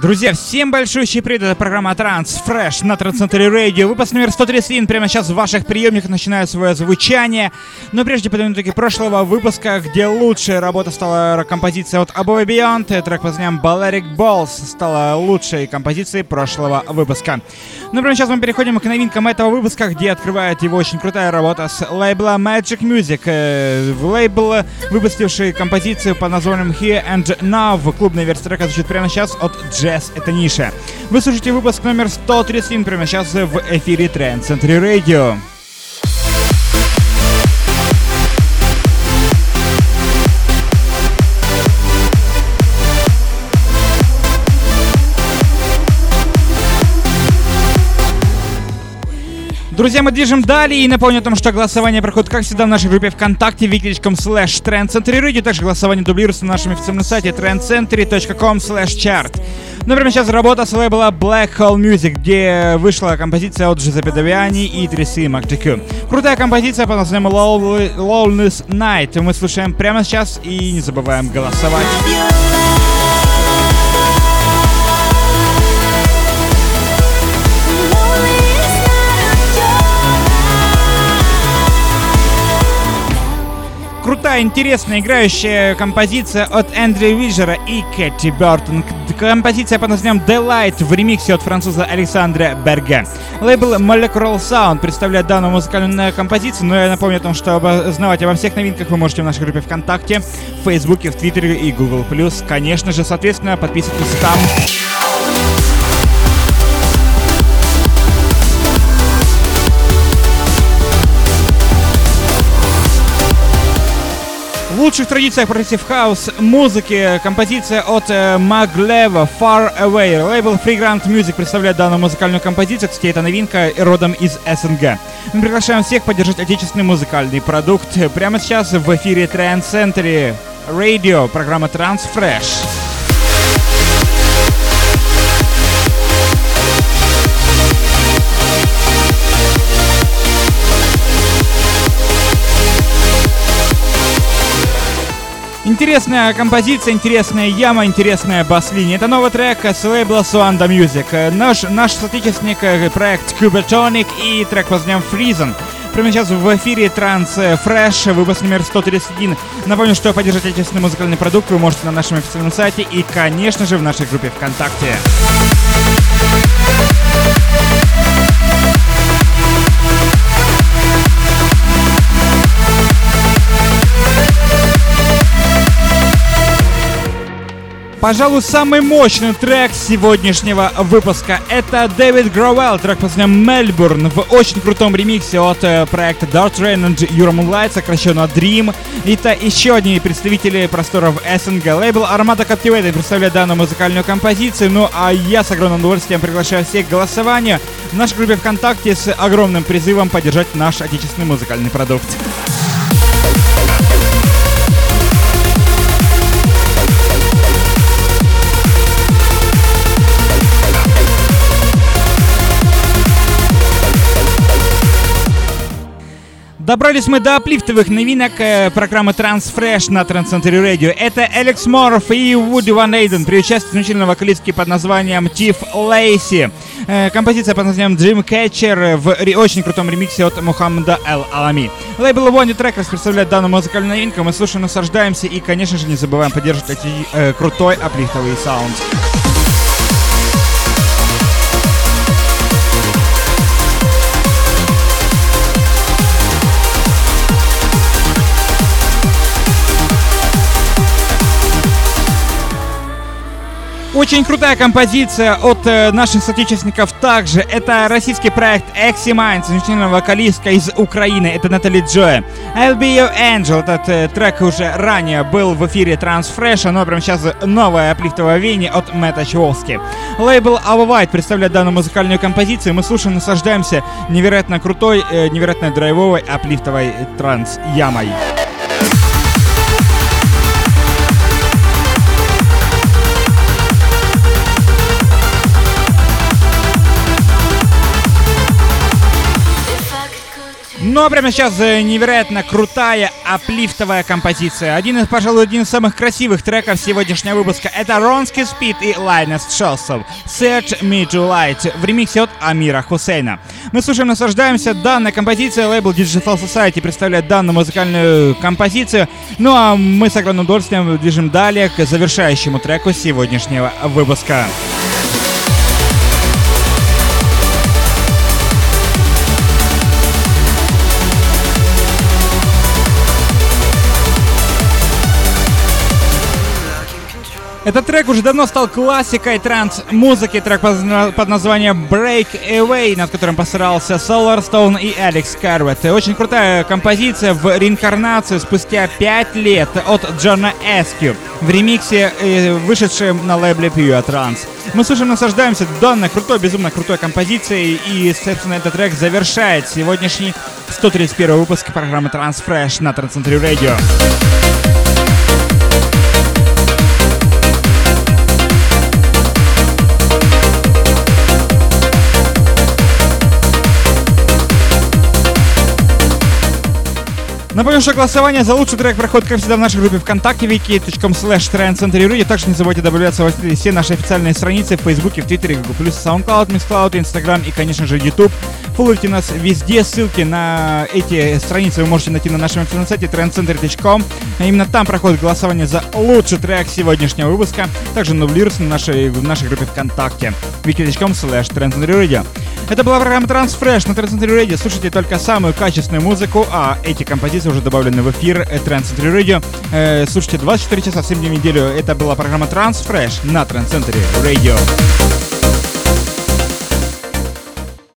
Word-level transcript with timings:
Друзья, 0.00 0.32
всем 0.32 0.70
большущий 0.70 1.20
привет, 1.20 1.42
это 1.42 1.54
программа 1.54 1.94
Транс 1.94 2.42
Fresh 2.46 2.86
на 2.86 2.96
Трансцентре 2.96 3.48
Радио. 3.48 3.86
Выпуск 3.86 4.12
номер 4.12 4.30
131 4.30 4.86
прямо 4.86 5.08
сейчас 5.08 5.28
в 5.28 5.34
ваших 5.34 5.66
приемниках 5.66 6.08
начинает 6.08 6.48
свое 6.48 6.74
звучание. 6.74 7.52
Но 7.92 8.06
прежде 8.06 8.30
подвину 8.30 8.54
таки 8.54 8.70
прошлого 8.70 9.24
выпуска, 9.24 9.78
где 9.80 10.06
лучшая 10.06 10.62
работа 10.62 10.90
стала 10.90 11.44
композиция 11.46 12.00
от 12.00 12.12
Above 12.12 12.46
Beyond, 12.46 13.02
трек 13.02 13.20
под 13.20 13.24
названием 13.24 13.60
Balearic 13.62 14.16
Balls 14.16 14.46
стала 14.46 15.16
лучшей 15.16 15.66
композицией 15.66 16.24
прошлого 16.24 16.82
выпуска. 16.88 17.42
Ну, 17.92 18.00
прямо 18.00 18.14
сейчас 18.14 18.30
мы 18.30 18.40
переходим 18.40 18.80
к 18.80 18.84
новинкам 18.84 19.28
этого 19.28 19.50
выпуска, 19.50 19.88
где 19.88 20.12
открывает 20.12 20.62
его 20.62 20.78
очень 20.78 20.98
крутая 20.98 21.30
работа 21.30 21.68
с 21.68 21.86
лейбла 21.90 22.36
Magic 22.38 22.78
Music. 22.80 23.20
Э, 23.26 23.92
лейбл, 24.00 24.64
выпустивший 24.90 25.52
композицию 25.52 26.16
под 26.16 26.30
названием 26.30 26.70
Here 26.70 27.04
and 27.06 27.38
Now. 27.40 27.78
Клубная 27.98 28.24
версия 28.24 28.44
трека 28.44 28.64
звучит 28.64 28.86
прямо 28.86 29.10
сейчас 29.10 29.36
от 29.38 29.52
J 29.78 29.89
Jazz— 29.90 30.12
это 30.14 30.30
ниша. 30.32 30.72
Вы 31.10 31.20
слушаете 31.20 31.52
выпуск 31.52 31.82
номер 31.82 32.08
131 32.08 32.84
прямо 32.84 33.06
сейчас 33.06 33.34
в 33.34 33.60
эфире 33.70 34.06
Trend 34.06 34.42
Century 34.42 34.80
Radio. 34.80 35.36
Друзья, 49.80 50.02
мы 50.02 50.10
движем 50.10 50.42
далее 50.42 50.84
и 50.84 50.88
напомню 50.88 51.20
о 51.20 51.22
том, 51.22 51.34
что 51.34 51.52
голосование 51.52 52.02
проходит, 52.02 52.28
как 52.28 52.42
всегда, 52.42 52.66
в 52.66 52.68
нашей 52.68 52.90
группе 52.90 53.08
ВКонтакте 53.08 53.64
wiki.com 53.64 54.12
slash 54.12 54.62
trendcentury 54.62 55.40
Также 55.40 55.62
голосование 55.62 56.04
дублируется 56.04 56.44
на 56.44 56.52
нашем 56.52 56.72
официальном 56.72 57.02
сайте 57.02 57.30
trendcentury.com 57.30 58.58
slash 58.58 58.94
chart. 58.98 59.40
Например, 59.86 60.12
сейчас 60.12 60.28
работа 60.28 60.66
с 60.66 60.72
лейбла 60.72 61.10
Black 61.10 61.50
Hole 61.58 61.76
Music, 61.76 62.10
где 62.10 62.76
вышла 62.76 63.16
композиция 63.16 63.68
от 63.68 63.78
Джузеппе 63.78 64.12
Давиани 64.12 64.66
и 64.66 64.86
Трисы 64.86 65.28
Мактикю. 65.28 65.80
Крутая 66.08 66.36
композиция 66.36 66.86
под 66.86 66.96
названием 66.96 67.28
Lowness 67.28 68.66
Night. 68.68 69.20
Мы 69.20 69.34
слушаем 69.34 69.72
прямо 69.74 70.04
сейчас 70.04 70.40
и 70.44 70.72
не 70.72 70.80
забываем 70.80 71.28
голосовать. 71.28 71.86
Крутая, 84.30 84.42
интересная, 84.42 85.00
играющая 85.00 85.74
композиция 85.74 86.44
от 86.44 86.68
Эндрю 86.76 87.16
Вижера 87.16 87.56
и 87.66 87.82
Кэти 87.96 88.32
Бертон. 88.38 88.84
Композиция 89.18 89.80
под 89.80 89.88
названием 89.88 90.22
Delight 90.24 90.84
в 90.84 90.92
ремиксе 90.92 91.34
от 91.34 91.42
француза 91.42 91.82
Александра 91.84 92.54
Берге. 92.54 93.06
Лейбл 93.40 93.74
Molecular 93.74 94.36
Sound 94.36 94.78
представляет 94.78 95.26
данную 95.26 95.50
музыкальную 95.50 96.12
композицию, 96.12 96.68
но 96.68 96.76
я 96.76 96.88
напомню 96.88 97.16
о 97.16 97.20
том, 97.20 97.34
что 97.34 97.56
узнавать 97.88 98.22
обо 98.22 98.34
всех 98.34 98.54
новинках 98.54 98.90
вы 98.90 98.96
можете 98.96 99.22
в 99.22 99.24
нашей 99.24 99.40
группе 99.40 99.62
ВКонтакте, 99.62 100.20
в 100.20 100.64
Фейсбуке, 100.64 101.10
в 101.10 101.16
Твиттере 101.16 101.56
и 101.56 101.72
Google+. 101.72 102.04
Конечно 102.46 102.92
же, 102.92 103.02
соответственно, 103.02 103.56
подписывайтесь 103.56 104.16
там. 104.20 104.89
В 114.70 114.78
лучших 114.78 115.08
традициях 115.08 115.48
progressive 115.48 115.82
house 115.84 116.30
музыки 116.38 117.20
композиция 117.24 117.82
от 117.82 118.04
э, 118.08 118.38
Maglev'а 118.38 119.28
Far 119.40 119.76
Away. 119.80 120.22
Лейбл 120.24 120.54
Freeground 120.64 121.06
Music 121.06 121.34
представляет 121.34 121.76
данную 121.76 121.98
музыкальную 121.98 122.40
композицию. 122.40 122.88
Кстати, 122.88 123.08
это 123.08 123.20
новинка 123.20 123.72
родом 123.76 124.12
из 124.12 124.34
СНГ. 124.46 124.98
Мы 125.32 125.42
приглашаем 125.42 125.82
всех 125.82 126.04
поддержать 126.04 126.38
отечественный 126.38 126.84
музыкальный 126.84 127.40
продукт. 127.40 127.88
Прямо 128.14 128.38
сейчас 128.38 128.72
в 128.72 128.94
эфире 128.94 129.24
Trance 129.24 129.62
Century 129.62 130.34
Radio, 130.68 131.28
программа 131.28 131.66
Trance 131.66 132.02
Fresh. 132.14 132.89
Интересная 145.80 146.34
композиция, 146.34 146.92
интересная 146.92 147.48
яма, 147.48 147.86
интересная 147.86 148.44
бас-линия. 148.44 148.96
Это 148.96 149.06
новый 149.06 149.30
трек 149.30 149.64
с 149.64 149.82
лейбла 149.82 150.18
Suanda 150.18 150.68
Music. 150.68 151.30
Наш, 151.30 151.62
наш 151.62 151.92
соотечественник 151.92 152.58
э, 152.60 152.90
проект 152.90 153.34
Cubatonic 153.40 154.06
и 154.22 154.44
трек 154.44 154.66
под 154.66 154.86
названием 154.86 155.02
Freezen. 155.10 155.54
Прямо 155.94 156.12
сейчас 156.12 156.28
в 156.28 156.56
эфире 156.56 156.90
Транс 156.90 157.38
Fresh, 157.38 158.12
выпуск 158.12 158.42
номер 158.42 158.62
131. 158.62 159.38
Напомню, 159.64 159.94
что 159.94 160.12
поддержать 160.12 160.44
отечественный 160.44 160.82
музыкальный 160.82 161.16
продукт 161.16 161.50
вы 161.50 161.58
можете 161.58 161.86
на 161.86 161.92
нашем 161.92 162.18
официальном 162.18 162.52
сайте 162.52 162.82
и, 162.82 163.02
конечно 163.02 163.64
же, 163.64 163.78
в 163.78 163.82
нашей 163.82 164.04
группе 164.04 164.28
ВКонтакте. 164.36 164.98
Пожалуй, 178.00 178.40
самый 178.40 178.80
мощный 178.80 179.34
трек 179.34 179.72
сегодняшнего 179.74 180.72
выпуска 180.78 181.38
это 181.50 181.86
Дэвид 181.98 182.32
Гроуэлл, 182.32 182.78
трек 182.78 182.98
под 182.98 183.10
названием 183.10 183.46
Мельбурн 183.46 184.08
в 184.08 184.20
очень 184.32 184.58
крутом 184.62 184.96
ремиксе 184.96 185.38
от 185.38 185.62
э, 185.64 185.84
проекта 185.84 186.24
Dark 186.24 186.54
Train 186.54 186.86
and 186.86 186.96
Euro 187.10 187.30
Moonlight, 187.30 187.74
сокращенно 187.74 188.20
Dream. 188.20 188.74
Это 189.04 189.34
еще 189.34 189.74
одни 189.74 190.00
представители 190.00 190.66
просторов 190.66 191.22
СНГ. 191.22 191.66
Лейбл 191.66 192.04
Armada 192.04 192.48
Captivated 192.48 192.94
представляет 192.94 193.34
данную 193.34 193.58
музыкальную 193.58 194.02
композицию, 194.02 194.70
ну 194.70 194.88
а 194.94 195.12
я 195.12 195.44
с 195.44 195.50
огромным 195.50 195.80
удовольствием 195.80 196.20
приглашаю 196.20 196.64
всех 196.64 196.86
к 196.86 196.90
голосованию 196.90 197.60
в 197.92 197.96
нашей 197.96 198.16
группе 198.16 198.36
ВКонтакте 198.36 198.94
с 198.94 199.12
огромным 199.12 199.62
призывом 199.62 200.08
поддержать 200.08 200.54
наш 200.54 200.80
отечественный 200.80 201.26
музыкальный 201.26 201.68
продукт. 201.68 202.06
Добрались 216.60 217.06
мы 217.06 217.20
до 217.20 217.36
аплифтовых 217.36 217.88
новинок 217.88 218.32
э, 218.38 218.70
программы 218.70 219.12
Transfresh 219.12 219.90
на 219.90 220.02
Transcentury 220.02 220.62
Radio. 220.62 220.90
Это 220.90 221.24
Алекс 221.24 221.64
Морф 221.64 222.10
и 222.10 222.34
Вуди 222.34 222.70
Ван 222.70 222.94
Эйден 222.94 223.24
при 223.24 223.38
участии 223.38 223.70
замечательной 223.72 224.04
вокалистки 224.04 224.50
под 224.50 224.68
названием 224.68 225.30
Тиф 225.30 225.56
Лейси. 225.72 226.50
Э, 226.86 227.08
композиция 227.08 227.54
под 227.54 227.64
названием 227.64 227.96
Dream 227.96 228.22
Catcher 228.22 228.98
в 228.98 229.08
очень 229.38 229.62
крутом 229.62 229.88
ремиксе 229.88 230.26
от 230.26 230.40
Мухаммада 230.42 230.98
Эл 231.06 231.26
Алами. 231.32 231.70
Лейбл 231.98 232.28
One 232.28 232.54
Trackers 232.54 232.90
представляет 232.90 233.30
данную 233.30 233.50
музыкальную 233.50 233.94
новинку. 233.94 234.22
Мы 234.22 234.34
слушаем, 234.34 234.60
наслаждаемся 234.60 235.28
и, 235.28 235.40
конечно 235.40 235.78
же, 235.78 235.86
не 235.86 235.96
забываем 235.96 236.30
поддерживать 236.30 236.78
эти, 236.78 236.88
э, 237.14 237.32
крутой 237.32 237.76
аплифтовый 237.76 238.36
саунд. 238.36 238.76
Очень 254.10 254.24
крутая 254.24 254.56
композиция 254.56 255.36
от 255.36 255.64
э, 255.68 255.92
наших 255.92 256.24
соотечественников 256.24 256.92
также. 256.94 257.42
Это 257.42 257.86
российский 257.88 258.28
проект 258.30 258.64
Exi 258.76 259.12
Mind, 259.12 259.46
замечательная 259.46 259.86
вокалистка 259.86 260.50
из 260.50 260.68
Украины. 260.76 261.28
Это 261.28 261.48
Натали 261.48 261.80
Джоя. 261.88 262.24
I'll 262.56 262.76
Be 262.76 262.96
Your 262.96 263.12
Angel. 263.16 263.60
Этот 263.60 263.88
э, 263.88 264.08
трек 264.12 264.40
уже 264.40 264.72
ранее 264.74 265.22
был 265.22 265.54
в 265.54 265.64
эфире 265.68 265.94
Transfresh, 265.94 266.68
но 266.72 266.84
прямо 266.84 267.00
сейчас 267.00 267.24
новое 267.44 267.92
аплифтовое 267.92 268.38
веяние 268.38 268.72
от 268.72 268.92
Мэтта 268.92 269.24
Чеволски. 269.24 269.78
Лейбл 270.18 270.56
Ava 270.56 270.88
White 270.88 271.10
представляет 271.10 271.52
данную 271.52 271.74
музыкальную 271.74 272.18
композицию. 272.18 272.74
Мы 272.74 272.82
слушаем, 272.82 273.14
наслаждаемся 273.14 273.84
невероятно 274.08 274.58
крутой, 274.58 275.04
э, 275.08 275.28
невероятно 275.28 275.70
драйвовой 275.70 276.22
аплифтовой 276.22 276.92
транс-ямой. 277.16 278.08
Ну 291.00 291.06
а 291.06 291.08
прямо 291.08 291.32
сейчас 291.32 291.58
э, 291.58 291.80
невероятно 291.80 292.42
крутая 292.42 293.10
аплифтовая 293.24 294.02
композиция. 294.02 294.76
Один 294.76 294.98
из, 294.98 295.08
пожалуй, 295.08 295.44
один 295.44 295.62
из 295.62 295.70
самых 295.70 295.96
красивых 295.96 296.42
треков 296.42 296.78
сегодняшнего 296.78 297.36
выпуска. 297.36 297.70
Это 297.74 297.98
Ронский 297.98 298.44
Спид 298.44 298.76
и 298.82 298.94
Лайнес 298.94 299.50
Шелсов. 299.50 300.02
Search 300.26 300.82
Me 300.82 301.08
to 301.08 301.26
Light 301.26 301.74
в 301.78 301.84
ремиксе 301.86 302.24
от 302.24 302.30
Амира 302.38 302.82
Хусейна. 302.82 303.40
Мы 303.72 303.80
слушаем, 303.80 304.08
наслаждаемся. 304.08 304.74
Данная 304.74 305.10
композиция, 305.10 305.68
лейбл 305.68 305.92
Digital 305.92 306.38
Society 306.38 306.82
представляет 306.82 307.26
данную 307.26 307.54
музыкальную 307.54 308.34
композицию. 308.34 309.08
Ну 309.38 309.54
а 309.54 309.76
мы 309.76 310.10
с 310.10 310.16
огромным 310.16 310.44
удовольствием 310.44 310.98
движем 310.98 311.30
далее 311.30 311.70
к 311.70 311.82
завершающему 311.82 312.58
треку 312.58 312.92
сегодняшнего 312.92 313.72
выпуска. 313.84 314.44
Этот 327.70 327.86
трек 327.86 328.08
уже 328.08 328.20
давно 328.20 328.46
стал 328.46 328.66
классикой 328.66 329.38
транс-музыки. 329.38 330.40
Трек 330.40 330.60
под 330.60 331.28
названием 331.28 331.86
Break 331.88 332.26
Away, 332.50 332.96
над 332.96 333.12
которым 333.12 333.36
постарался 333.36 333.94
Solarstone 333.94 334.80
и 334.82 334.98
Алекс 334.98 335.36
Карвет. 335.40 335.84
Очень 335.84 336.16
крутая 336.16 336.64
композиция 336.64 337.32
в 337.32 337.56
реинкарнации 337.56 338.38
спустя 338.38 338.88
5 338.98 339.36
лет 339.36 339.68
от 339.86 340.04
Джона 340.20 340.52
Эскью 340.66 341.14
в 341.40 341.48
ремиксе, 341.48 342.12
э, 342.20 342.54
вышедшем 342.54 343.24
на 343.24 343.36
лейбле 343.36 343.68
Pure 343.68 344.04
Trans. 344.04 344.38
Мы 344.74 344.82
слушаем, 344.82 345.10
наслаждаемся 345.10 345.64
данной 345.80 346.08
крутой, 346.08 346.40
безумно 346.40 346.72
крутой 346.72 346.98
композицией. 346.98 347.80
И, 347.86 348.12
собственно, 348.12 348.54
этот 348.54 348.72
трек 348.72 348.94
завершает 348.94 349.68
сегодняшний 349.68 350.34
131 350.70 351.36
выпуск 351.36 351.72
программы 351.72 352.08
Transfresh 352.08 352.82
на 352.82 352.92
Трансцентре 352.92 353.36
Radio. 353.36 353.78
Напомню, 367.60 367.82
что 367.82 367.92
голосование 367.92 368.42
за 368.42 368.54
лучший 368.54 368.78
трек 368.78 368.96
проходит, 368.96 369.28
как 369.28 369.36
всегда, 369.36 369.56
в 369.56 369.58
нашей 369.58 369.82
группе 369.82 369.98
ВКонтакте 369.98 370.46
wiki.com 370.46 371.12
slash 371.12 371.52
trendcenterrudy. 371.52 372.24
Также 372.24 372.46
не 372.46 372.54
забывайте 372.54 372.80
добавляться 372.80 373.22
во 373.22 373.30
все 373.30 373.70
наши 373.70 373.92
официальные 373.92 374.32
страницы 374.32 374.78
в 374.78 374.80
Фейсбуке, 374.80 375.20
в 375.20 375.26
Твиттере, 375.26 375.56
Google+, 375.56 375.92
SoundCloud, 375.92 376.46
MixCloud, 376.46 376.92
Instagram 376.92 377.42
и, 377.46 377.50
конечно 377.50 377.86
же, 377.86 377.98
YouTube. 377.98 378.32
Фолловите 378.76 379.10
нас 379.10 379.30
везде. 379.30 379.84
Ссылки 379.84 380.22
на 380.22 380.86
эти 380.90 381.38
страницы 381.38 381.82
вы 381.82 381.88
можете 381.88 382.12
найти 382.12 382.30
на 382.30 382.38
нашем 382.38 382.62
официальном 382.62 382.88
сайте 382.88 383.04
trendcenter.com. 383.04 384.04
Именно 384.38 384.64
там 384.64 384.86
проходит 384.86 385.20
голосование 385.20 385.66
за 385.66 385.84
лучший 385.92 386.38
трек 386.38 386.66
сегодняшнего 386.66 387.28
выпуска. 387.28 387.68
Также 387.94 388.14
дублируется 388.14 388.62
на 388.62 388.70
нашей, 388.70 389.10
в 389.10 389.22
нашей 389.22 389.48
группе 389.48 389.66
ВКонтакте 389.66 390.32
wiki.com 390.64 391.12
slash 391.12 391.52
trendcenterrudy. 391.52 392.24
Это 392.70 392.84
была 392.84 393.00
программа 393.00 393.26
Transfresh 393.26 393.88
на 393.88 393.94
Trend 393.94 394.10
Century 394.12 394.46
Radio. 394.46 394.56
Слушайте 394.56 394.92
только 394.92 395.18
самую 395.18 395.52
качественную 395.52 396.02
музыку, 396.04 396.46
а 396.52 396.78
эти 396.84 397.02
композиции 397.02 397.48
уже 397.48 397.60
добавлены 397.60 398.00
в 398.00 398.10
эфир 398.12 398.42
Trend 398.42 398.84
Century 398.84 399.12
Radio. 399.12 399.44
Э, 399.72 400.06
слушайте 400.06 400.38
24 400.38 400.80
часа 400.80 401.02
7 401.02 401.18
дней 401.18 401.30
в 401.30 401.32
неделю. 401.32 401.62
Это 401.62 401.96
была 401.96 402.14
программа 402.14 402.46
Transfresh 402.46 403.26
на 403.26 403.42
Trend 403.42 403.68
Century 403.68 404.00
Radio. 404.22 405.39